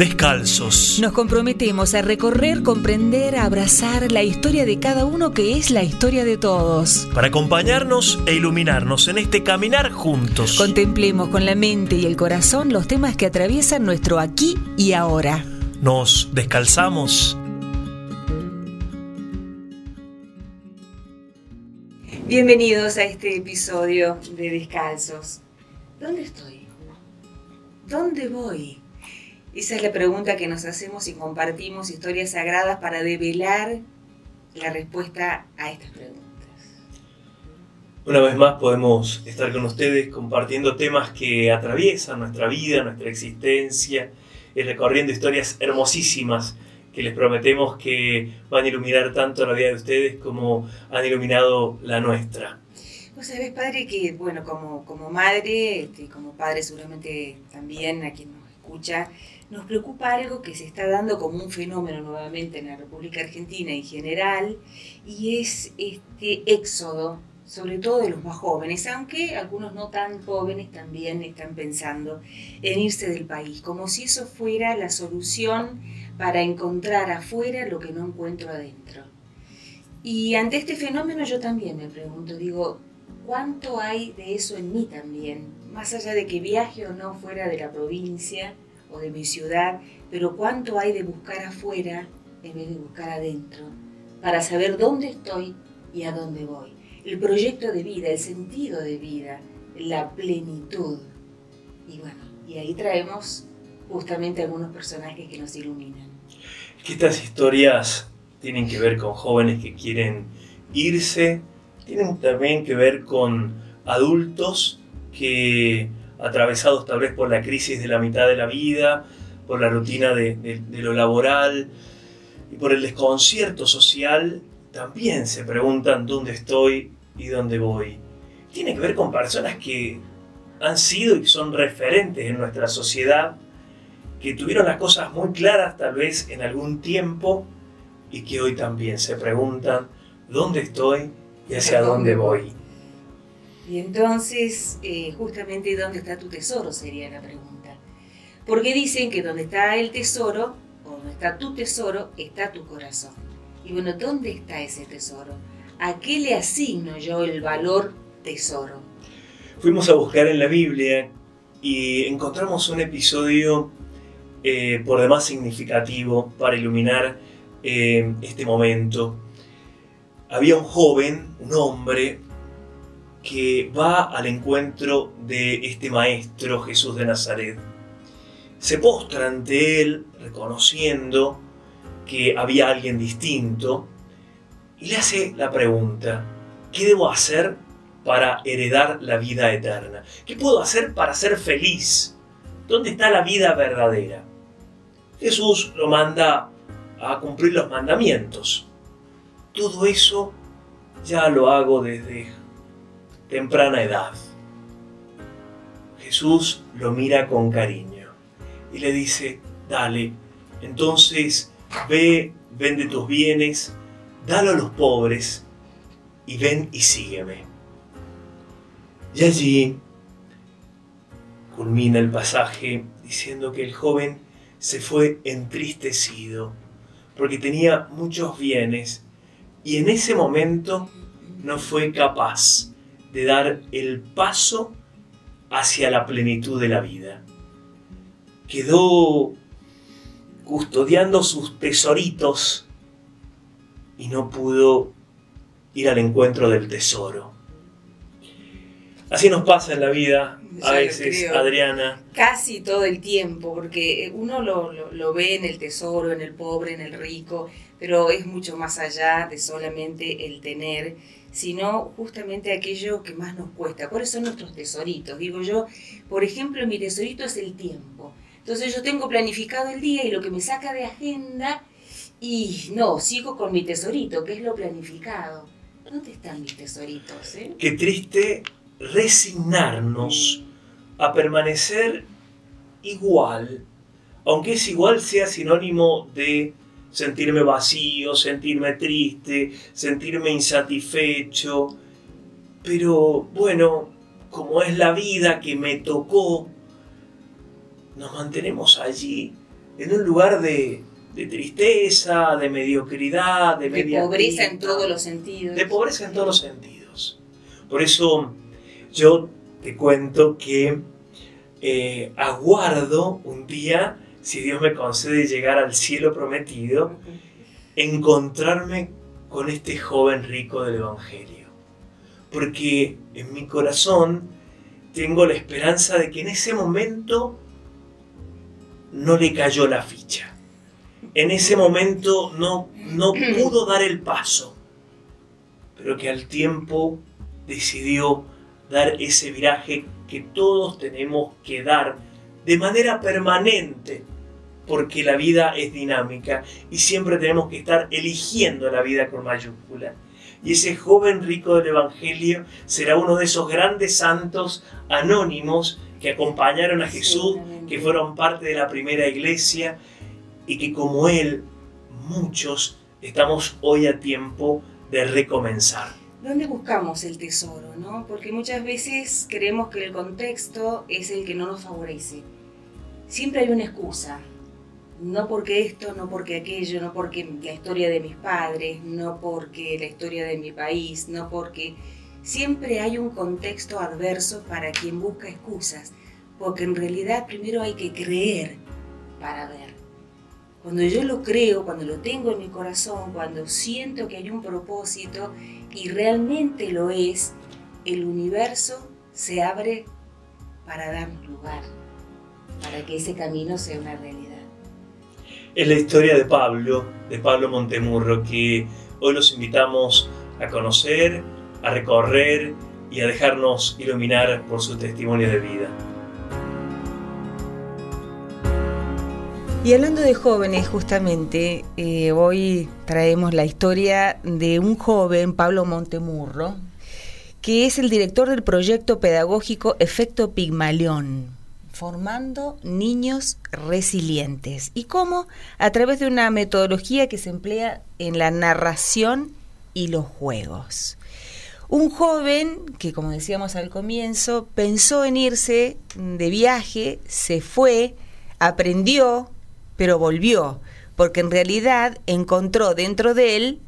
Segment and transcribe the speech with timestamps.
[0.00, 0.98] Descalzos.
[0.98, 5.82] Nos comprometemos a recorrer, comprender, a abrazar la historia de cada uno que es la
[5.82, 7.06] historia de todos.
[7.12, 10.56] Para acompañarnos e iluminarnos en este caminar juntos.
[10.56, 15.44] Contemplemos con la mente y el corazón los temas que atraviesan nuestro aquí y ahora.
[15.82, 17.36] Nos descalzamos.
[22.26, 25.42] Bienvenidos a este episodio de Descalzos.
[26.00, 26.66] ¿Dónde estoy?
[27.86, 28.80] ¿Dónde voy?
[29.52, 33.78] Esa es la pregunta que nos hacemos y compartimos historias sagradas para develar
[34.54, 36.20] la respuesta a estas preguntas.
[38.06, 44.12] Una vez más podemos estar con ustedes compartiendo temas que atraviesan nuestra vida, nuestra existencia
[44.54, 46.56] y recorriendo historias hermosísimas
[46.92, 51.78] que les prometemos que van a iluminar tanto la vida de ustedes como han iluminado
[51.82, 52.60] la nuestra.
[53.16, 58.32] Vos sabés, padre, que, bueno, como, como madre, este, como padre seguramente también a quien
[58.32, 59.10] nos escucha,
[59.50, 63.72] nos preocupa algo que se está dando como un fenómeno nuevamente en la República Argentina
[63.72, 64.58] en general,
[65.06, 70.70] y es este éxodo, sobre todo de los más jóvenes, aunque algunos no tan jóvenes
[70.70, 72.20] también están pensando
[72.62, 75.80] en irse del país, como si eso fuera la solución
[76.16, 79.02] para encontrar afuera lo que no encuentro adentro.
[80.02, 82.78] Y ante este fenómeno yo también me pregunto, digo,
[83.26, 85.59] ¿cuánto hay de eso en mí también?
[85.72, 88.54] Más allá de que viaje o no fuera de la provincia
[88.90, 92.08] o de mi ciudad, pero ¿cuánto hay de buscar afuera
[92.42, 93.66] en vez de buscar adentro?
[94.20, 95.54] Para saber dónde estoy
[95.94, 96.72] y a dónde voy.
[97.04, 99.40] El proyecto de vida, el sentido de vida,
[99.76, 100.98] la plenitud.
[101.88, 103.46] Y bueno, y ahí traemos
[103.88, 106.08] justamente algunos personajes que nos iluminan.
[106.84, 110.26] Que estas historias tienen que ver con jóvenes que quieren
[110.72, 111.42] irse,
[111.86, 114.79] tienen también que ver con adultos
[115.16, 119.06] que, atravesados tal vez por la crisis de la mitad de la vida,
[119.46, 121.68] por la rutina de, de lo laboral
[122.52, 127.98] y por el desconcierto social, también se preguntan dónde estoy y dónde voy.
[128.52, 130.00] Tiene que ver con personas que
[130.60, 133.36] han sido y son referentes en nuestra sociedad
[134.20, 137.46] que tuvieron las cosas muy claras tal vez en algún tiempo
[138.10, 139.88] y que hoy también se preguntan
[140.28, 141.10] dónde estoy
[141.48, 142.52] y hacia dónde voy.
[143.70, 146.72] Y entonces, eh, justamente, ¿dónde está tu tesoro?
[146.72, 147.76] Sería la pregunta.
[148.44, 153.12] Porque dicen que donde está el tesoro, o donde está tu tesoro, está tu corazón.
[153.64, 155.34] Y bueno, ¿dónde está ese tesoro?
[155.78, 157.92] ¿A qué le asigno yo el valor
[158.24, 158.80] tesoro?
[159.60, 161.08] Fuimos a buscar en la Biblia
[161.62, 163.70] y encontramos un episodio
[164.42, 167.20] eh, por demás significativo para iluminar
[167.62, 169.14] eh, este momento.
[170.28, 172.18] Había un joven, un hombre,
[173.22, 177.58] que va al encuentro de este maestro Jesús de Nazaret.
[178.58, 181.38] Se postra ante él reconociendo
[182.06, 183.86] que había alguien distinto
[184.78, 186.24] y le hace la pregunta,
[186.72, 187.56] ¿qué debo hacer
[188.04, 190.02] para heredar la vida eterna?
[190.24, 192.16] ¿Qué puedo hacer para ser feliz?
[192.66, 194.24] ¿Dónde está la vida verdadera?
[195.18, 196.50] Jesús lo manda
[197.00, 198.66] a cumplir los mandamientos.
[199.52, 200.32] Todo eso
[201.04, 202.39] ya lo hago desde
[203.30, 204.12] temprana edad.
[206.00, 208.08] Jesús lo mira con cariño
[208.72, 210.12] y le dice, dale,
[210.60, 211.52] entonces
[211.88, 213.72] ve, vende tus bienes,
[214.26, 215.44] dalo a los pobres
[216.26, 217.44] y ven y sígueme.
[219.14, 219.76] Y allí
[221.56, 224.18] culmina el pasaje diciendo que el joven
[224.58, 226.52] se fue entristecido
[227.16, 229.04] porque tenía muchos bienes
[229.62, 230.88] y en ese momento
[231.42, 232.69] no fue capaz
[233.12, 234.72] de dar el paso
[235.50, 237.22] hacia la plenitud de la vida.
[238.46, 239.34] Quedó
[240.44, 242.66] custodiando sus tesoritos
[243.98, 244.92] y no pudo
[245.74, 247.32] ir al encuentro del tesoro.
[249.10, 252.00] Así nos pasa en la vida, a veces, Adriana.
[252.14, 256.74] Casi todo el tiempo, porque uno lo, lo, ve en el tesoro, en el pobre,
[256.74, 260.96] en el rico, pero es mucho más allá de solamente el tener,
[261.32, 263.88] sino justamente aquello que más nos cuesta.
[263.88, 265.18] ¿Cuáles son nuestros tesoritos?
[265.18, 265.66] Digo yo,
[266.08, 268.12] por ejemplo, mi tesorito es el tiempo.
[268.38, 271.62] Entonces yo tengo planificado el día y lo que me saca de agenda,
[272.20, 275.46] y no, sigo con mi tesorito, que es lo planificado.
[275.84, 277.34] ¿Dónde están mis tesoritos?
[277.34, 277.54] Eh?
[277.58, 278.42] Qué triste
[278.78, 280.44] resignarnos
[280.98, 282.04] a permanecer
[282.82, 283.64] igual,
[284.24, 286.54] aunque es igual sea sinónimo de
[286.90, 291.76] sentirme vacío, sentirme triste, sentirme insatisfecho.
[292.62, 293.88] Pero bueno,
[294.30, 296.48] como es la vida que me tocó,
[297.96, 299.34] nos mantenemos allí
[299.78, 300.82] en un lugar de,
[301.14, 305.56] tristeza, de mediocridad, de, de pobreza en todos los sentidos.
[305.56, 307.20] De pobreza en todos los sentidos.
[307.68, 308.32] Por eso
[308.92, 309.28] yo
[309.62, 310.80] te cuento que
[311.62, 316.96] eh, aguardo un día, si Dios me concede llegar al cielo prometido,
[317.76, 318.90] encontrarme
[319.28, 321.48] con este joven rico del Evangelio.
[322.30, 324.28] Porque en mi corazón
[324.92, 327.38] tengo la esperanza de que en ese momento
[328.92, 330.34] no le cayó la ficha.
[331.14, 334.56] En ese momento no, no pudo dar el paso,
[335.76, 336.98] pero que al tiempo
[337.46, 338.24] decidió
[338.68, 341.98] dar ese viraje que todos tenemos que dar
[342.44, 344.04] de manera permanente,
[344.66, 349.94] porque la vida es dinámica y siempre tenemos que estar eligiendo la vida con mayúscula.
[350.42, 356.82] Y ese joven rico del Evangelio será uno de esos grandes santos anónimos que acompañaron
[356.82, 357.36] a Jesús,
[357.68, 359.78] que fueron parte de la primera iglesia
[360.46, 361.44] y que como él,
[362.08, 365.99] muchos estamos hoy a tiempo de recomenzar.
[366.22, 367.74] ¿Dónde buscamos el tesoro?
[367.76, 368.06] ¿no?
[368.06, 372.22] Porque muchas veces creemos que el contexto es el que no nos favorece.
[373.08, 374.20] Siempre hay una excusa.
[375.00, 379.78] No porque esto, no porque aquello, no porque la historia de mis padres, no porque
[379.78, 381.74] la historia de mi país, no porque...
[382.22, 385.92] Siempre hay un contexto adverso para quien busca excusas,
[386.38, 388.56] porque en realidad primero hay que creer
[389.18, 389.79] para ver.
[390.62, 394.42] Cuando yo lo creo, cuando lo tengo en mi corazón, cuando siento que hay un
[394.42, 395.32] propósito
[395.74, 397.34] y realmente lo es,
[397.86, 399.86] el universo se abre
[400.66, 401.62] para darnos lugar,
[402.62, 404.42] para que ese camino sea una realidad.
[405.54, 408.68] Es la historia de Pablo, de Pablo Montemurro, que
[409.00, 410.10] hoy los invitamos
[410.40, 411.22] a conocer,
[411.62, 412.54] a recorrer
[412.90, 415.70] y a dejarnos iluminar por su testimonio de vida.
[419.62, 426.56] Y hablando de jóvenes, justamente, eh, hoy traemos la historia de un joven, Pablo Montemurro,
[427.42, 431.36] que es el director del proyecto pedagógico Efecto Pigmalión,
[431.74, 434.70] formando niños resilientes.
[434.72, 435.28] ¿Y cómo?
[435.58, 439.30] A través de una metodología que se emplea en la narración
[439.74, 440.96] y los juegos.
[441.68, 447.94] Un joven que, como decíamos al comienzo, pensó en irse de viaje, se fue,
[448.38, 449.28] aprendió,
[449.80, 450.60] pero volvió,
[450.94, 453.60] porque en realidad encontró dentro de él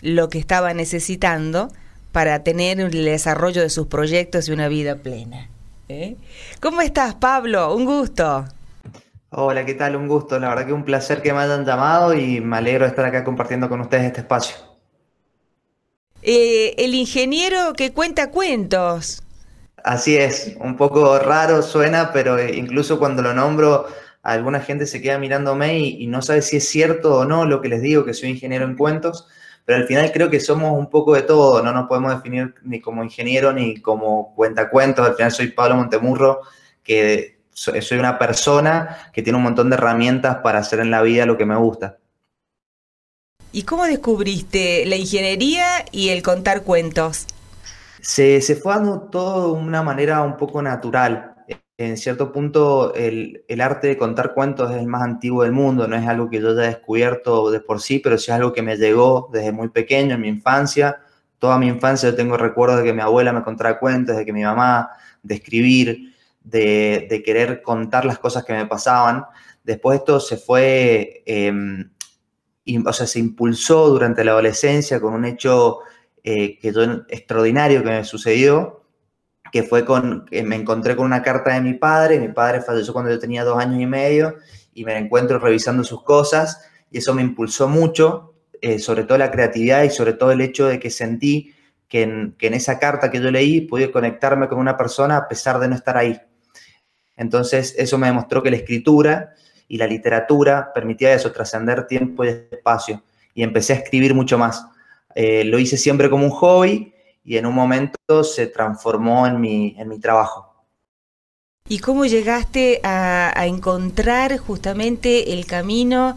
[0.00, 1.68] lo que estaba necesitando
[2.10, 5.50] para tener el desarrollo de sus proyectos y una vida plena.
[5.90, 6.16] ¿eh?
[6.62, 7.74] ¿Cómo estás, Pablo?
[7.74, 8.46] Un gusto.
[9.28, 9.96] Hola, ¿qué tal?
[9.96, 10.38] Un gusto.
[10.38, 13.22] La verdad que un placer que me hayan llamado y me alegro de estar acá
[13.22, 14.56] compartiendo con ustedes este espacio.
[16.22, 19.22] Eh, el ingeniero que cuenta cuentos.
[19.84, 23.86] Así es, un poco raro suena, pero incluso cuando lo nombro
[24.32, 27.68] alguna gente se queda mirándome y, no sabe si es cierto o no lo que
[27.68, 29.26] les digo, que soy ingeniero en cuentos,
[29.64, 32.80] pero al final creo que somos un poco de todo, no nos podemos definir ni
[32.80, 36.42] como ingeniero ni como cuentacuentos, al final soy Pablo Montemurro,
[36.82, 41.26] que soy una persona que tiene un montón de herramientas para hacer en la vida
[41.26, 41.98] lo que me gusta.
[43.50, 47.26] ¿Y cómo descubriste la ingeniería y el contar cuentos?
[48.00, 51.34] Se, se fue dando todo de una manera un poco natural
[51.78, 55.94] en cierto punto el, arte de contar cuentos es el más antiguo del mundo, no
[55.94, 58.76] es algo que yo haya descubierto de por sí, pero sí es algo que me
[58.76, 61.00] llegó desde muy pequeño, en mi infancia.
[61.38, 64.32] Toda mi infancia yo tengo recuerdos de que mi abuela me contaba cuentos, de que
[64.32, 64.90] mi mamá,
[65.22, 69.24] de escribir, de, querer contar las cosas que me pasaban.
[69.62, 71.90] Después esto se fue, em,
[72.84, 75.78] o sea, se impulsó durante la adolescencia con un hecho
[76.24, 78.77] eh, que yo, extraordinario que me sucedió,
[79.52, 82.92] que fue con, que me encontré con una carta de mi padre, mi padre falleció
[82.92, 84.36] cuando yo tenía dos años y medio,
[84.74, 89.30] y me encuentro revisando sus cosas, y eso me impulsó mucho, eh, sobre todo la
[89.30, 91.54] creatividad y sobre todo el hecho de que sentí
[91.88, 95.28] que en, que en esa carta que yo leí pude conectarme con una persona a
[95.28, 96.20] pesar de no estar ahí.
[97.16, 99.34] Entonces eso me demostró que la escritura
[99.68, 103.02] y la literatura permitía eso, trascender tiempo y espacio,
[103.34, 104.66] y empecé a escribir mucho más.
[105.14, 106.94] Eh, lo hice siempre como un hobby,
[107.28, 110.46] y en un momento se transformó en mi, en mi trabajo.
[111.68, 116.16] ¿Y cómo llegaste a, encontrar justamente el camino?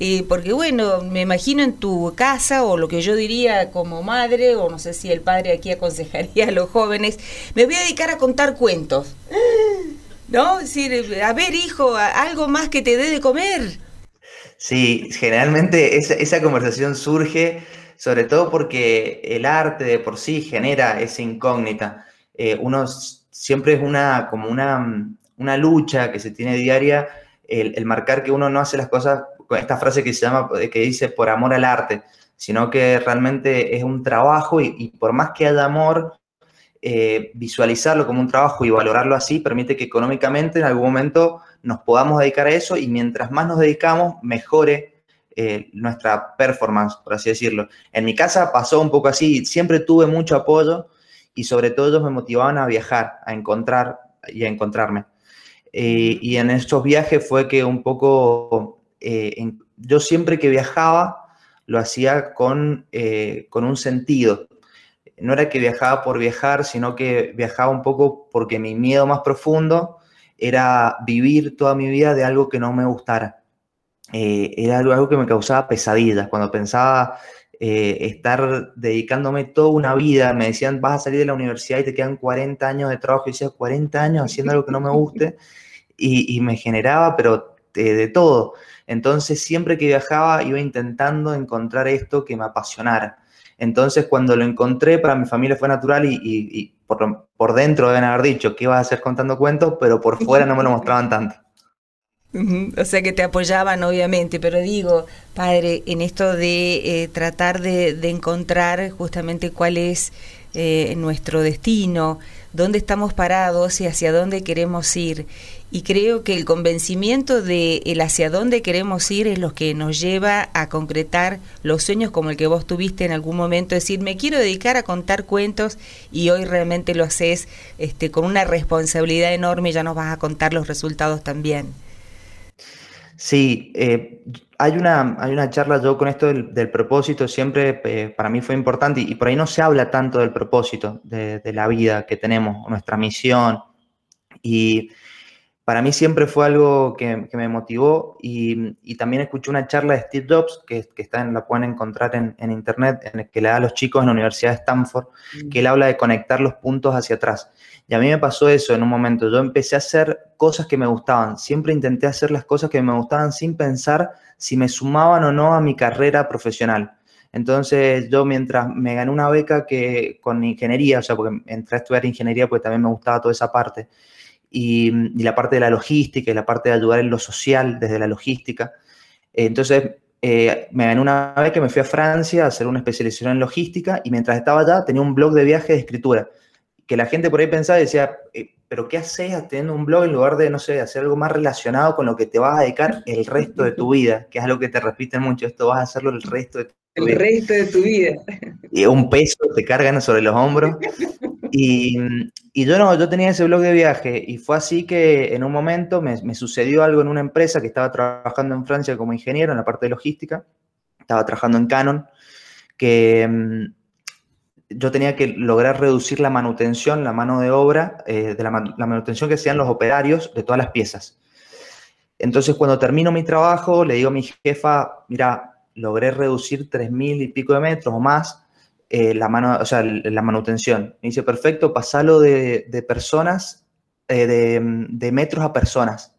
[0.00, 4.56] Eh, porque bueno, me imagino en tu casa o lo que yo diría como madre,
[4.56, 7.18] o no sé si el padre aquí aconsejaría a los jóvenes,
[7.54, 9.16] me voy a dedicar a contar cuentos.
[10.28, 10.58] ¿No?
[10.58, 13.78] a ver, hijo, algo más que te dé de comer.
[14.58, 17.62] Sí, generalmente esa, esa conversación surge
[18.00, 22.06] sobre todo porque el arte de por sí genera esa incógnita.
[22.32, 27.08] Eh, uno siempre es una, como una, una, lucha que se tiene diaria
[27.46, 30.80] el, marcar que uno no hace las cosas con esta frase que se llama, que
[30.80, 32.02] dice por amor al arte,
[32.36, 36.14] sino que realmente es un trabajo y, por más que haya amor,
[36.80, 41.80] eh, visualizarlo como un trabajo y valorarlo así permite que económicamente en algún momento nos
[41.80, 44.99] podamos dedicar a eso y mientras más nos dedicamos, mejore
[45.42, 47.66] eh, nuestra performance, por así decirlo.
[47.92, 50.88] En mi casa pasó un poco así, siempre tuve mucho apoyo
[51.34, 55.06] y sobre todo ellos me motivaban a viajar, a encontrar y a encontrarme.
[55.72, 61.24] Eh, y en estos viajes fue que un poco, eh, yo siempre que viajaba
[61.64, 62.86] lo hacía con,
[63.48, 64.46] con un sentido.
[65.16, 69.20] No era que viajaba por viajar, sino que viajaba un poco porque mi miedo más
[69.20, 70.00] profundo
[70.36, 73.39] era vivir toda mi vida de algo que no me gustara.
[74.12, 76.28] Era algo, que me causaba pesadillas.
[76.28, 77.18] Cuando pensaba
[77.60, 81.94] estar dedicándome toda una vida, me decían, vas a salir de la universidad y te
[81.94, 85.36] quedan 40 años de trabajo, y decía, 40 años haciendo algo que no me guste,
[85.96, 88.54] y, me generaba, pero de, todo.
[88.86, 93.18] Entonces, siempre que viajaba, iba intentando encontrar esto que me apasionara.
[93.58, 98.22] Entonces, cuando lo encontré, para mi familia fue natural y, por, por, dentro deben haber
[98.22, 101.36] dicho que iba a hacer contando cuentos, pero por fuera no me lo mostraban tanto.
[102.32, 108.08] O sea que te apoyaban, obviamente, pero digo, padre, en esto de eh, tratar de,
[108.08, 110.12] encontrar justamente cuál es
[110.54, 112.20] eh, nuestro destino,
[112.52, 115.26] dónde estamos parados y hacia dónde queremos ir.
[115.72, 119.98] Y creo que el convencimiento de el hacia dónde queremos ir es lo que nos
[120.00, 124.16] lleva a concretar los sueños como el que vos tuviste en algún momento, decir, me
[124.16, 125.78] quiero dedicar a contar cuentos
[126.12, 130.18] y hoy realmente lo haces este, con una responsabilidad enorme y ya nos vas a
[130.18, 131.66] contar los resultados también.
[133.22, 134.22] Sí, eh,
[134.56, 138.54] hay, una, hay una charla yo con esto del, propósito, siempre eh, para mí fue
[138.54, 142.16] importante y, por ahí no se habla tanto del propósito, de, de la vida que
[142.16, 143.58] tenemos, nuestra misión.
[144.42, 144.88] Y
[145.64, 150.26] para mí siempre fue algo que, me motivó y, también escuché una charla de Steve
[150.28, 153.56] Jobs, que, que está en, la pueden encontrar en, internet, en el que le da
[153.56, 155.06] a los chicos en la Universidad de Stanford,
[155.50, 157.50] que él habla de conectar los puntos hacia atrás.
[157.86, 159.30] Y a mí me pasó eso en un momento.
[159.30, 161.38] Yo empecé a hacer cosas que me gustaban.
[161.38, 165.54] Siempre intenté hacer las cosas que me gustaban sin pensar si me sumaban o no
[165.54, 166.96] a mi carrera profesional.
[167.32, 171.78] Entonces yo mientras me gané una beca que con ingeniería, o sea, porque entré a
[171.78, 173.88] estudiar ingeniería, pues también me gustaba toda esa parte
[174.50, 174.90] y,
[175.22, 178.06] la parte de la logística y la parte de ayudar en lo social desde la
[178.06, 178.72] logística.
[179.32, 179.92] Entonces,
[180.22, 183.38] eh, me gané una vez que me fui a Francia a hacer una especialización en
[183.38, 186.28] logística y mientras estaba allá tenía un blog de viaje de escritura.
[186.86, 190.04] Que la gente por ahí pensaba y decía, eh, pero ¿qué haces teniendo un blog
[190.04, 192.62] en lugar de, no sé, hacer algo más relacionado con lo que te vas a
[192.62, 194.26] dedicar el resto de tu vida?
[194.30, 196.74] Que es algo que te repiten mucho, esto vas a hacerlo el resto de tu
[197.04, 197.12] vida.
[197.12, 198.14] El resto de tu vida.
[198.70, 200.76] Y un peso te cargan sobre los hombros.
[201.50, 201.98] Y,
[202.52, 205.52] y, yo no, yo tenía ese blog de viaje y fue así que en un
[205.52, 209.58] momento me, sucedió algo en una empresa que estaba trabajando en Francia como ingeniero en
[209.58, 210.44] la parte de logística,
[210.98, 212.06] estaba trabajando en Canon,
[212.76, 213.64] que mm,
[214.70, 218.86] yo tenía que lograr reducir la manutención, la mano de obra, eh, de la, la,
[218.86, 221.18] manutención que hacían los operarios de todas las piezas.
[222.18, 227.28] Entonces cuando termino mi trabajo le digo a mi jefa, mira, logré reducir 3.000 y
[227.28, 228.44] pico de metros o más
[228.92, 230.96] eh, la, mano, o sea, la manutención.
[231.00, 233.64] Me dice, perfecto, pasalo de, de personas,
[234.08, 236.16] eh, de, de, metros a personas.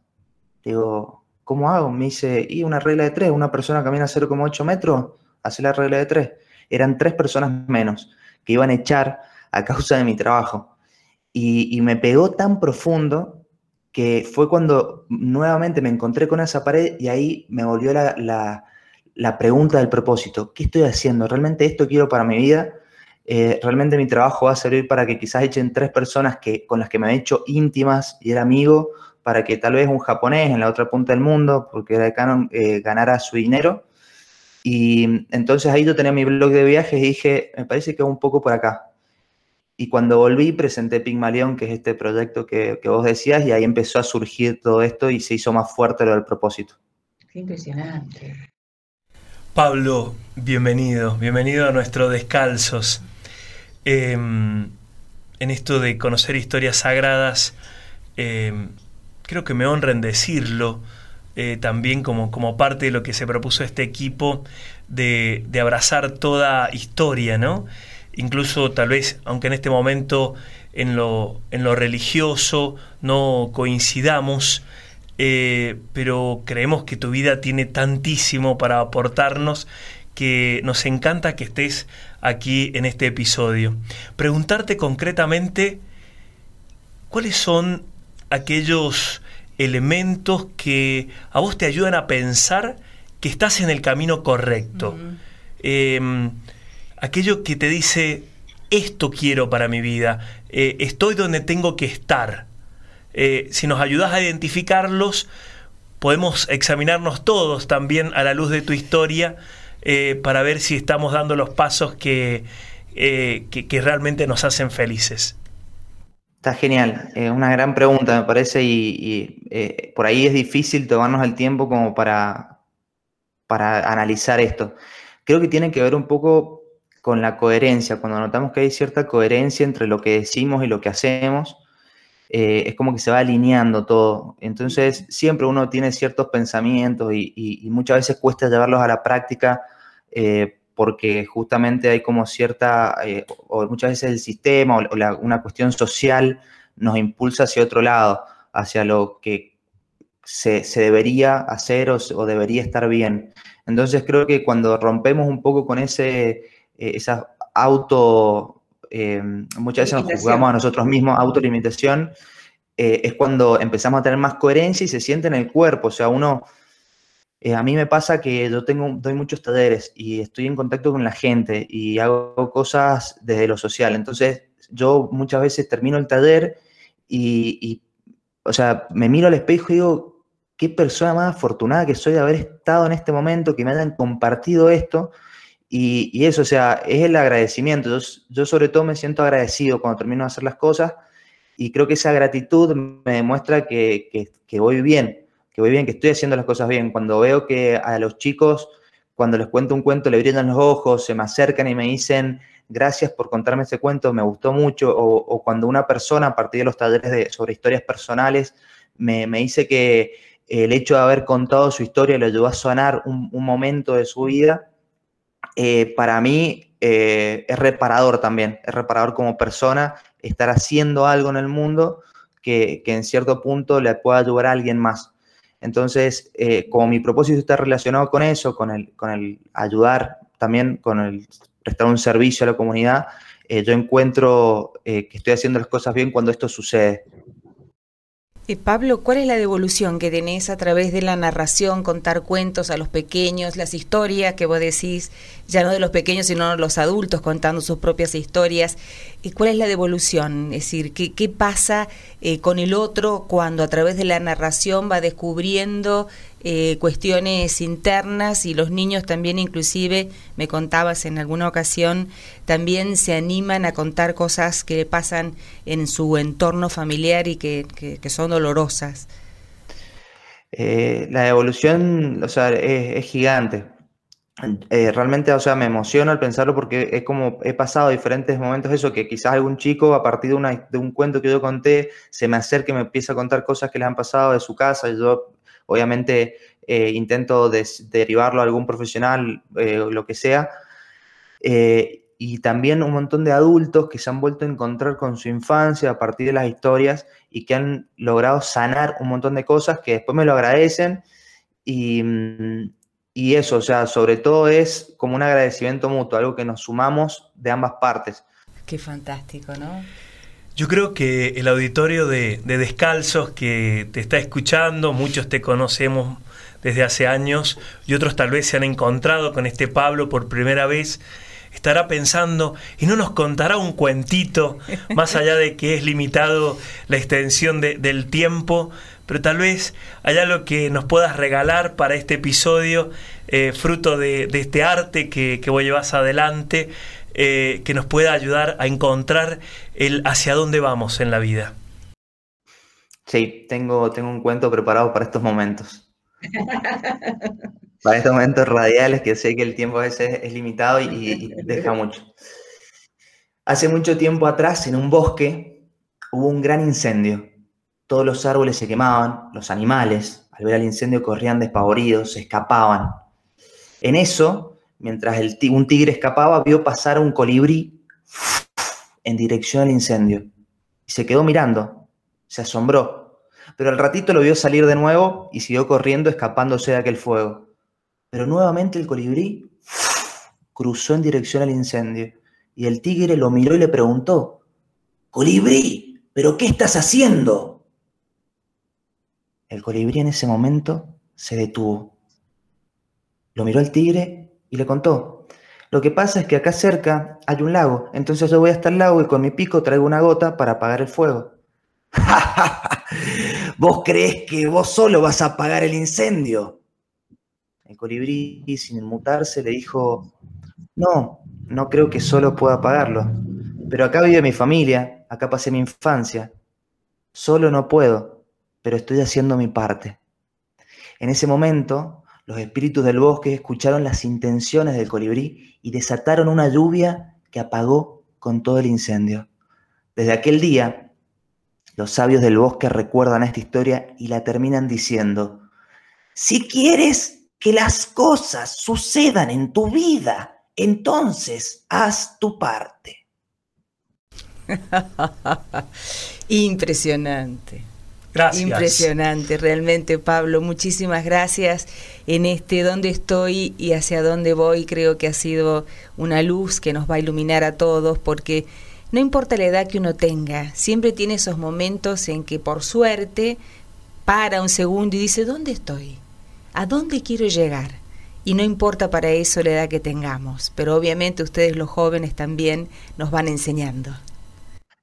[0.64, 1.92] Digo, ¿cómo hago?
[1.92, 5.12] Me dice, y una regla de tres, una persona camina 0,8 metros,
[5.44, 6.32] hace la regla de tres.
[6.70, 8.10] Eran tres personas menos
[8.46, 9.20] que iban a echar
[9.52, 10.78] a causa de mi trabajo.
[11.34, 13.46] Y, y me pegó tan profundo
[13.92, 18.64] que fue cuando nuevamente me encontré con esa pared y ahí me volvió la, la
[19.16, 20.54] la pregunta del propósito.
[20.54, 21.28] ¿Qué estoy haciendo?
[21.28, 22.74] ¿Realmente esto quiero para mi vida?
[23.26, 26.80] Eh, ¿Realmente mi trabajo va a servir para que quizás echen tres personas que, con
[26.80, 28.90] las que me he hecho íntimas y era amigo,
[29.24, 32.14] para que tal vez un japonés en la otra punta del mundo, porque era de
[32.14, 33.86] Canon, eh, ganara su dinero?
[34.64, 38.20] Y entonces ahí yo tenía mi blog de viajes y dije, me parece que un
[38.20, 38.92] poco por acá.
[39.78, 43.64] Y cuando volví presenté Pigmalión, que es este proyecto que, que vos decías, y ahí
[43.64, 46.76] empezó a surgir todo esto y se hizo más fuerte lo del propósito.
[47.32, 48.51] Qué impresionante.
[49.54, 53.02] Pablo, bienvenido, bienvenido a nuestro Descalzos.
[53.84, 54.70] Em,
[55.40, 57.54] en esto de conocer historias sagradas,
[58.16, 58.70] em,
[59.24, 60.80] creo que me honra en decirlo,
[61.36, 64.46] eh, también como, como, parte de lo que se propuso este equipo
[64.88, 67.66] de, de, abrazar toda historia, ¿no?
[68.14, 70.34] Incluso tal vez, aunque en este momento
[70.72, 74.64] en lo, en lo religioso no coincidamos,
[75.24, 79.68] eh, pero creemos que tu vida tiene tantísimo para aportarnos
[80.16, 81.86] que nos encanta que estés
[82.22, 83.76] aquí en este episodio.
[84.16, 85.80] Preguntarte concretamente
[87.10, 87.84] cuáles son
[88.32, 89.22] aquellos
[89.60, 92.78] elementos que a vos te ayudan a pensar
[93.20, 94.98] que estás en el camino correcto.
[95.62, 96.32] Em,
[96.98, 98.24] aquello que te dice,
[98.72, 102.48] esto quiero para mi vida, eh, estoy donde tengo que estar.
[103.14, 105.30] Eh, si nos ayudas a identificarlos,
[106.00, 109.36] podemos examinarnos todos también a la luz de tu historia
[109.82, 112.44] eh, para ver si estamos dando los pasos que,
[112.94, 115.38] que, realmente nos hacen felices.
[116.38, 121.70] Está genial, una gran pregunta me parece y, por ahí es difícil tomarnos el tiempo
[121.70, 122.60] como para,
[123.46, 124.76] para analizar esto.
[125.24, 126.62] Creo que tiene que ver un poco
[127.02, 130.82] con la coherencia, cuando notamos que hay cierta coherencia entre lo que decimos y lo
[130.82, 131.58] que hacemos,
[132.34, 134.38] eh, es como que se va alineando todo.
[134.40, 139.62] Entonces, siempre uno tiene ciertos pensamientos y, muchas veces cuesta llevarlos a la práctica
[140.12, 144.82] eh, porque justamente hay como cierta, eh, o muchas veces el sistema o,
[145.22, 146.40] una cuestión social
[146.78, 148.24] nos impulsa hacia otro lado,
[148.54, 149.58] hacia lo que
[150.24, 153.34] se, debería hacer o, debería estar bien.
[153.66, 156.44] Entonces, creo que cuando rompemos un poco con ese,
[156.78, 158.61] esa auto
[158.92, 159.24] eh,
[159.58, 162.12] muchas veces nos juzgamos a nosotros mismos, autolimitación,
[162.76, 165.88] eh, es cuando empezamos a tener más coherencia y se siente en el cuerpo.
[165.88, 166.44] O sea, uno,
[167.40, 170.92] eh, a mí me pasa que yo tengo, doy muchos talleres y estoy en contacto
[170.92, 173.96] con la gente y hago cosas desde lo social.
[173.96, 176.58] Entonces, yo muchas veces termino el taller
[177.08, 177.82] y, y
[178.44, 180.26] o sea, me miro al espejo y digo,
[180.58, 183.96] qué persona más afortunada que soy de haber estado en este momento, que me hayan
[183.96, 185.12] compartido esto
[185.74, 187.98] y, eso, o sea, es el agradecimiento.
[188.28, 190.96] Yo, sobre todo me siento agradecido cuando termino de hacer las cosas
[191.56, 196.10] y creo que esa gratitud me demuestra que, voy bien, que voy bien, que estoy
[196.10, 196.92] haciendo las cosas bien.
[196.92, 198.68] Cuando veo que a los chicos,
[199.16, 202.42] cuando les cuento un cuento, le brillan los ojos, se me acercan y me dicen,
[202.68, 206.66] gracias por contarme ese cuento, me gustó mucho, o, cuando una persona a partir de
[206.66, 208.56] los talleres de, sobre historias personales
[208.98, 210.16] me, dice que
[210.50, 214.26] el hecho de haber contado su historia le ayudó a sanar un momento de su
[214.26, 214.71] vida,
[215.56, 221.38] eh, para mí eh, es reparador también, es reparador como persona estar haciendo algo en
[221.38, 222.02] el mundo
[222.42, 225.12] que, en cierto punto le pueda ayudar a alguien más.
[225.60, 230.78] Entonces, eh, como mi propósito está relacionado con eso, con el, con el ayudar también,
[230.78, 231.28] con el
[231.64, 233.08] prestar un servicio a la comunidad,
[233.66, 237.04] yo encuentro que estoy haciendo las cosas bien cuando esto sucede.
[238.52, 242.70] Eh, Pablo, ¿cuál es la devolución que tenés a través de la narración, contar cuentos
[242.70, 245.10] a los pequeños, las historias que vos decís,
[245.48, 248.78] ya no de los pequeños, sino de los adultos contando sus propias historias?
[249.24, 250.48] ¿Y cuál es la devolución?
[250.52, 251.88] Es decir, ¿qué, pasa
[252.22, 256.08] eh, con el otro cuando a través de la narración va descubriendo
[256.44, 262.08] eh, cuestiones internas y los niños también inclusive, me contabas en alguna ocasión,
[262.46, 265.36] también se animan a contar cosas que le pasan
[265.68, 269.08] en su entorno familiar y que, son dolorosas.
[270.52, 273.66] Eh, la evolución, o sea, es, gigante.
[274.70, 278.72] Eh, realmente, o sea, me emociono al pensarlo porque es como he pasado diferentes momentos
[278.72, 281.90] eso, que quizás algún chico a partir de, una, de un cuento que yo conté
[282.10, 284.56] se me acerque y me empieza a contar cosas que le han pasado de su
[284.56, 285.34] casa yo
[285.72, 286.36] Obviamente
[286.68, 290.50] eh, intento derivarlo a algún profesional, eh, lo que sea.
[291.40, 295.30] Eh, y también un montón de adultos que se han vuelto a encontrar con su
[295.30, 299.80] infancia a partir de las historias y que han logrado sanar un montón de cosas
[299.80, 301.04] que después me lo agradecen.
[301.64, 302.74] Y, mm,
[303.14, 307.30] y eso, o sea, sobre todo es como un agradecimiento mutuo, algo que nos sumamos
[307.36, 308.24] de ambas partes.
[308.66, 309.84] Qué fantástico, ¿no?
[310.56, 316.20] Yo creo que el auditorio de, Descalzos que te está escuchando, muchos te conocemos
[316.62, 320.68] desde hace años y otros tal vez se han encontrado con este Pablo por primera
[320.68, 321.00] vez,
[321.54, 324.58] estará pensando y no nos contará un cuentito,
[324.94, 328.72] más allá de que es limitado la extensión del tiempo,
[329.12, 332.92] pero tal vez haya algo que nos puedas regalar para este episodio,
[333.28, 336.70] eh, fruto de, este arte que, que vos llevas adelante,
[337.14, 339.40] eh, que nos pueda ayudar a encontrar
[339.76, 341.56] el hacia dónde vamos en la vida.
[343.06, 345.92] Sí, tengo, tengo un cuento preparado para estos momentos.
[347.84, 351.74] para estos momentos radiales que sé que el tiempo a veces es limitado y, deja
[351.74, 352.02] mucho.
[353.44, 355.70] Hace mucho tiempo atrás, en un bosque,
[356.14, 357.31] hubo un gran incendio.
[357.92, 362.90] Todos los árboles se quemaban, los animales, al ver el incendio, corrían despavoridos, se escapaban.
[363.82, 367.84] En eso, mientras un tigre escapaba, vio pasar un colibrí
[369.04, 370.24] en dirección al incendio.
[370.88, 371.90] Y se quedó mirando,
[372.28, 373.26] se asombró.
[373.58, 377.50] Pero al ratito lo vio salir de nuevo y siguió corriendo escapándose de aquel fuego.
[378.10, 379.52] Pero nuevamente el colibrí
[380.54, 382.14] cruzó en dirección al incendio.
[382.56, 384.44] Y el tigre lo miró y le preguntó,
[385.10, 387.61] Colibrí, ¿pero qué estás haciendo?
[389.52, 391.98] El colibrí en ese momento se detuvo.
[393.34, 395.28] Lo miró al tigre y le contó.
[395.72, 398.78] Lo que pasa es que acá cerca hay un lago, entonces yo voy hasta el
[398.78, 401.34] lago y con mi pico traigo una gota para apagar el fuego.
[403.58, 406.62] ¿Vos crees que vos solo vas a apagar el incendio?
[407.66, 410.14] El colibrí, sin inmutarse, le dijo,
[410.78, 413.06] no, no creo que solo pueda apagarlo,
[413.70, 416.32] pero acá vive mi familia, acá pasé mi infancia.
[417.12, 418.11] Solo no puedo,
[418.62, 420.00] pero estoy haciendo mi parte.
[421.00, 426.48] En ese momento, los espíritus del bosque escucharon las intenciones del colibrí y desataron una
[426.48, 429.28] lluvia que apagó con todo el incendio.
[429.96, 430.92] Desde aquel día,
[431.76, 435.50] los sabios del bosque recuerdan esta historia y la terminan diciendo,
[436.14, 443.08] si quieres que las cosas sucedan en tu vida, entonces haz tu parte.
[446.28, 447.71] Impresionante.
[448.14, 448.44] Gracias.
[448.44, 450.42] Impresionante, realmente, Pablo.
[450.42, 451.68] Muchísimas gracias
[452.08, 454.66] en este dónde estoy y hacia dónde voy.
[454.66, 455.66] Creo que ha sido
[455.98, 458.46] una luz que nos va a iluminar a todos porque
[458.92, 463.38] no importa la edad que uno tenga, siempre tiene esos momentos en que por suerte
[464.04, 465.98] para un segundo y dice, ¿dónde estoy?
[466.54, 467.72] ¿A dónde quiero llegar?
[468.26, 472.68] Y no importa para eso la edad que tengamos, pero obviamente ustedes los jóvenes también
[472.98, 473.96] nos van enseñando.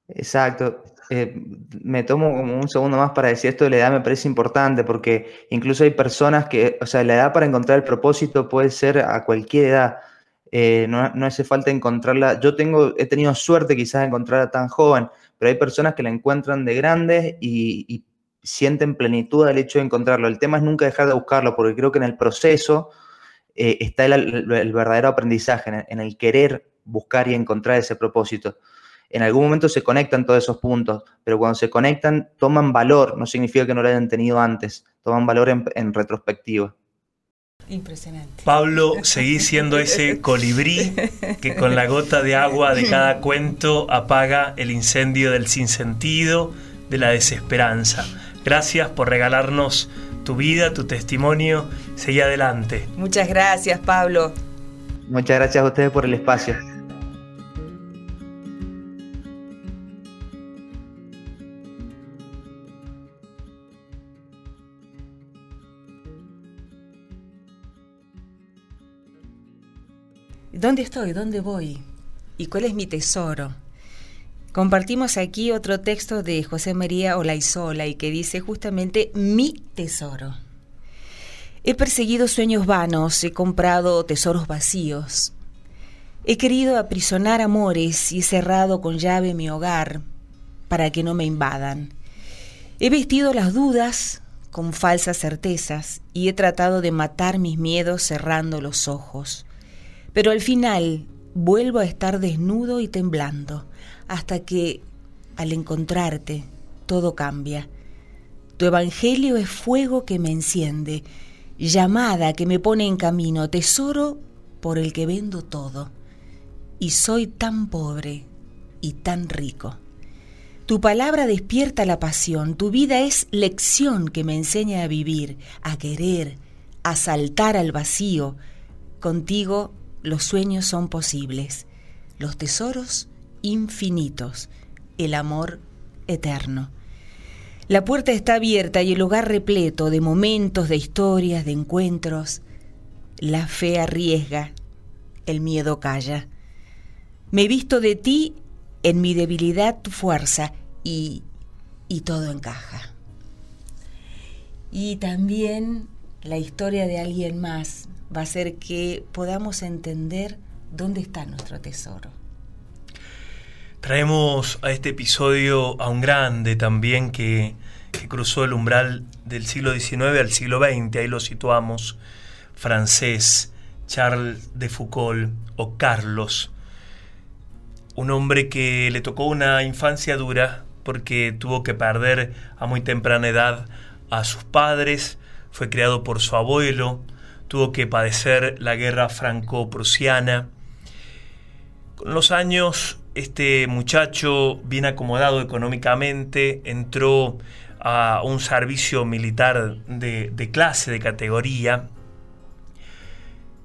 [0.07, 0.83] Exacto.
[1.11, 1.35] Eh,
[1.83, 4.83] me tomo como un segundo más para decir esto de la edad me parece importante
[4.83, 8.99] porque incluso hay personas que, o sea, la edad para encontrar el propósito puede ser
[8.99, 9.97] a cualquier edad.
[10.51, 12.39] Eh, no, hace falta encontrarla.
[12.39, 16.09] Yo tengo, he tenido suerte quizás de encontrarla tan joven, pero hay personas que la
[16.09, 18.05] encuentran de grandes y,
[18.41, 20.27] sienten plenitud al hecho de encontrarlo.
[20.27, 22.89] El tema es nunca dejar de buscarlo, porque creo que en el proceso
[23.53, 28.57] eh, está el, verdadero aprendizaje, en en el querer buscar y encontrar ese propósito.
[29.09, 33.25] En algún momento se conectan todos esos puntos, pero cuando se conectan toman valor, no
[33.25, 36.75] significa que no lo hayan tenido antes, toman valor en, en retrospectiva.
[37.67, 38.43] Impresionante.
[38.43, 40.95] Pablo, seguís siendo ese colibrí
[41.41, 46.51] que con la gota de agua de cada cuento apaga el incendio del sinsentido,
[46.89, 48.05] de la desesperanza.
[48.43, 49.89] Gracias por regalarnos
[50.23, 51.69] tu vida, tu testimonio.
[51.95, 52.87] Seguí adelante.
[52.97, 54.33] Muchas gracias, Pablo.
[55.07, 56.55] Muchas gracias a ustedes por el espacio.
[70.59, 71.13] ¿Dónde estoy?
[71.13, 71.81] ¿Dónde voy?
[72.37, 73.55] ¿Y cuál es mi tesoro?
[74.51, 80.35] Compartimos aquí otro texto de José María Olaizola y que dice justamente mi tesoro.
[81.63, 85.31] He perseguido sueños vanos, he comprado tesoros vacíos.
[86.25, 90.01] He querido aprisionar amores y he cerrado con llave mi hogar
[90.67, 91.93] para que no me invadan.
[92.81, 98.59] He vestido las dudas con falsas certezas y he tratado de matar mis miedos cerrando
[98.59, 99.45] los ojos.
[100.13, 103.65] Pero al final vuelvo a estar desnudo y temblando
[104.07, 104.81] hasta que,
[105.35, 106.43] al encontrarte,
[106.85, 107.69] todo cambia.
[108.57, 111.03] Tu evangelio es fuego que me enciende,
[111.57, 114.17] llamada que me pone en camino, tesoro
[114.59, 115.91] por el que vendo todo.
[116.79, 118.25] Y soy tan pobre
[118.81, 119.77] y tan rico.
[120.65, 125.77] Tu palabra despierta la pasión, tu vida es lección que me enseña a vivir, a
[125.77, 126.37] querer,
[126.83, 128.35] a saltar al vacío.
[128.99, 131.67] Contigo los sueños son posibles,
[132.17, 133.07] los tesoros
[133.41, 134.49] infinitos,
[134.97, 135.59] el amor
[136.07, 136.69] eterno.
[137.67, 142.41] La puerta está abierta y el hogar repleto de momentos, de historias, de encuentros.
[143.17, 144.53] La fe arriesga,
[145.25, 146.27] el miedo calla.
[147.31, 148.33] Me he visto de ti
[148.81, 151.21] en mi debilidad tu fuerza y,
[151.87, 152.93] y todo encaja.
[154.71, 155.87] Y también
[156.21, 160.37] la historia de alguien más va a hacer que podamos entender
[160.71, 162.09] dónde está nuestro tesoro.
[163.79, 167.55] Traemos a este episodio a un grande también que,
[167.91, 171.97] que, cruzó el umbral del siglo XIX al siglo XX, ahí lo situamos,
[172.53, 173.53] francés,
[173.87, 176.51] Charles de Foucault o Carlos,
[177.95, 183.29] un hombre que le tocó una infancia dura porque tuvo que perder a muy temprana
[183.29, 183.65] edad
[184.09, 185.17] a sus padres,
[185.51, 187.01] fue criado por su abuelo,
[187.47, 190.49] tuvo que padecer la guerra franco-prusiana.
[191.95, 197.37] Con los años este muchacho, bien acomodado económicamente, entró
[197.79, 201.87] a un servicio militar de, de, clase, de categoría,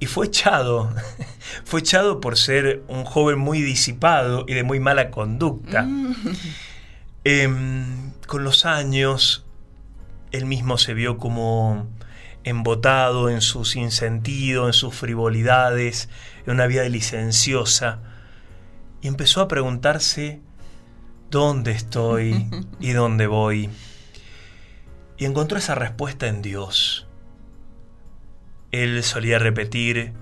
[0.05, 0.93] y fue echado.
[1.65, 5.83] fue echado por ser un joven muy disipado y de muy mala conducta.
[5.83, 6.15] Mm.
[7.25, 7.49] Eh,
[8.27, 9.44] con los años,
[10.35, 11.87] él mismo se vio como
[12.43, 16.09] embotado en su sinsentido, en sus frivolidades,
[16.45, 18.01] en una vida licenciosa,
[19.01, 20.41] y empezó a preguntarse
[21.31, 23.71] dónde estoy y dónde voy.
[25.19, 27.07] Y encontró esa respuesta en Dios.
[28.73, 30.15] Él solía repetir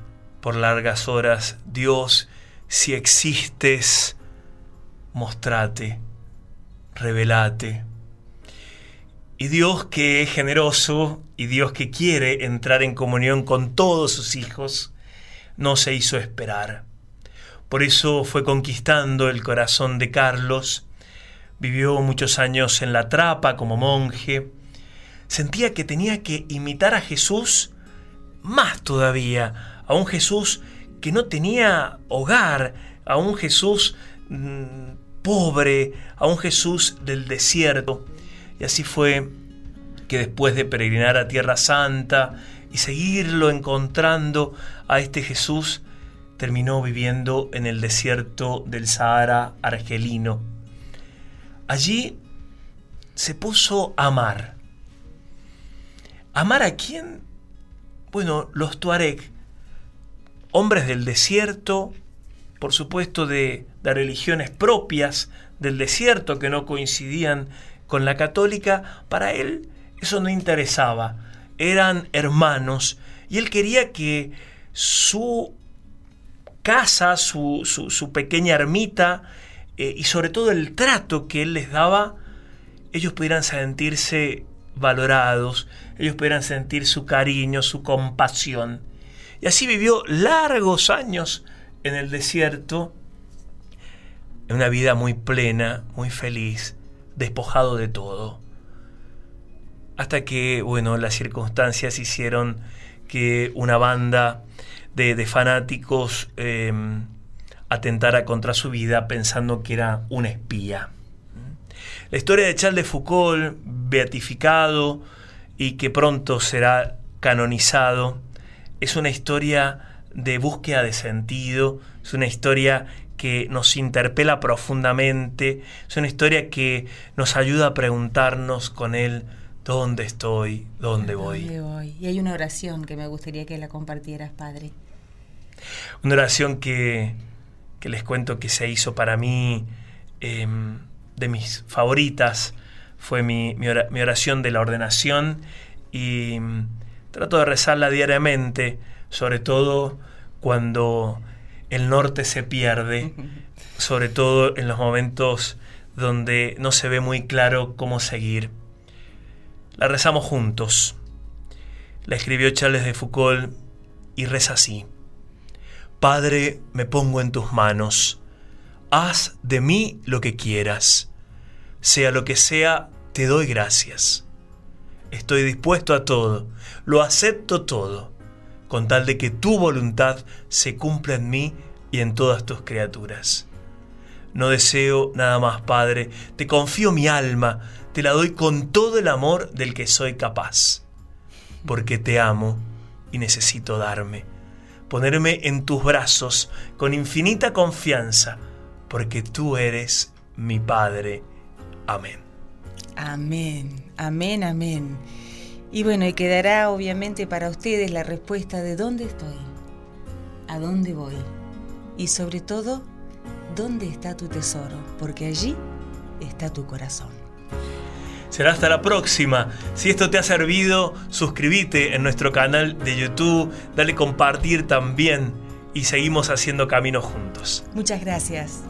[0.42, 2.28] por largas horas, Dios,
[2.68, 4.16] si existes,
[5.14, 6.00] mostrate,
[6.94, 7.86] revelate.
[9.42, 14.36] Y Dios que es generoso y Dios que quiere entrar en comunión con todos sus
[14.36, 14.92] hijos,
[15.56, 16.84] no se hizo esperar.
[17.68, 20.86] Por eso fue conquistando el corazón de Carlos,
[21.58, 24.52] vivió muchos años en la trapa como monje,
[25.26, 27.72] sentía que tenía que imitar a Jesús
[28.42, 30.60] más todavía, a un Jesús
[31.00, 32.74] que no tenía hogar,
[33.04, 33.96] a un Jesús
[34.28, 38.06] mm, pobre, a un Jesús del desierto.
[38.62, 39.28] Y así fue
[40.06, 44.54] que después de peregrinar a Tierra Santa y seguirlo encontrando
[44.86, 45.82] a este Jesús,
[46.36, 50.40] terminó viviendo en el desierto del Sahara argelino.
[51.66, 52.20] Allí
[53.16, 54.54] se puso a amar.
[56.32, 57.22] ¿Amar a quién?
[58.12, 59.32] Bueno, los Tuareg,
[60.52, 61.94] hombres del desierto,
[62.60, 67.48] por supuesto de, de religiones propias del desierto que no coincidían
[67.92, 69.68] con la católica, para él
[70.00, 71.16] eso no interesaba.
[71.58, 74.32] Eran hermanos y él quería que
[74.72, 75.54] su
[76.62, 79.24] casa, su, su, pequeña ermita
[79.76, 82.14] eh, y sobre todo el trato que él les daba,
[82.94, 88.80] ellos pudieran sentirse valorados, ellos pudieran sentir su cariño, su compasión.
[89.42, 91.44] Y así vivió largos años
[91.84, 92.94] en el desierto,
[94.48, 96.74] en una vida muy plena, muy feliz,
[97.16, 98.40] despojado de todo.
[99.96, 102.60] Hasta que, bueno, las circunstancias hicieron
[103.08, 104.42] que una banda
[104.94, 107.06] de, fanáticos em,
[107.68, 110.90] atentara contra su vida pensando que era un espía.
[112.10, 115.02] La historia de Charles de Foucault, beatificado
[115.56, 118.18] y que pronto será canonizado,
[118.80, 122.86] es una historia de búsqueda de sentido, es una historia
[123.22, 129.22] que nos interpela profundamente, es una historia que nos ayuda a preguntarnos con él
[129.64, 131.48] dónde estoy, dónde voy.
[132.00, 134.72] Y hay una oración que me gustaría que la compartieras, Padre.
[136.02, 137.14] Una oración que,
[137.82, 139.66] les cuento que se hizo para mí
[140.20, 140.80] em,
[141.14, 142.54] de mis favoritas,
[142.98, 143.54] fue mi,
[144.02, 145.42] oración de la ordenación
[145.92, 146.66] y mm,
[147.12, 148.80] trato de rezarla diariamente,
[149.10, 150.00] sobre todo
[150.40, 151.20] cuando
[151.72, 153.14] el norte se pierde,
[153.78, 155.56] sobre todo en los momentos
[155.96, 158.50] donde no se ve muy claro cómo seguir.
[159.76, 160.96] La rezamos juntos.
[162.04, 163.54] La escribió Charles de Foucault
[164.16, 164.84] y reza así.
[165.98, 168.20] Padre, me pongo en tus manos.
[168.90, 171.10] Haz de mí lo que quieras.
[171.80, 174.26] Sea lo que sea, te doy gracias.
[175.10, 176.48] Estoy dispuesto a todo,
[176.84, 178.11] lo acepto todo,
[178.72, 181.52] con tal de que tu voluntad se cumpla en mí
[181.90, 183.46] y en todas tus criaturas.
[184.32, 187.60] No deseo nada más, Padre, te confío mi alma,
[187.92, 190.84] te la doy con todo el amor del que soy capaz,
[191.66, 192.56] porque te amo
[193.12, 194.24] y necesito darme
[194.88, 198.38] ponerme en tus brazos con infinita confianza,
[198.88, 201.22] porque tú eres mi Padre.
[201.86, 202.20] Amén.
[202.96, 204.96] Amén, amén, amén.
[205.72, 209.36] Y bueno, y quedará obviamente para ustedes la respuesta de dónde estoy,
[210.46, 211.16] a dónde voy
[211.96, 212.82] y sobre todo,
[213.56, 215.56] dónde está tu tesoro, porque allí
[216.20, 217.08] está tu corazón.
[218.28, 219.50] Será hasta la próxima.
[219.74, 225.32] Si esto te ha servido, suscríbete en nuestro canal de YouTube, dale compartir también
[225.74, 227.64] y seguimos haciendo camino juntos.
[227.74, 228.62] Muchas gracias.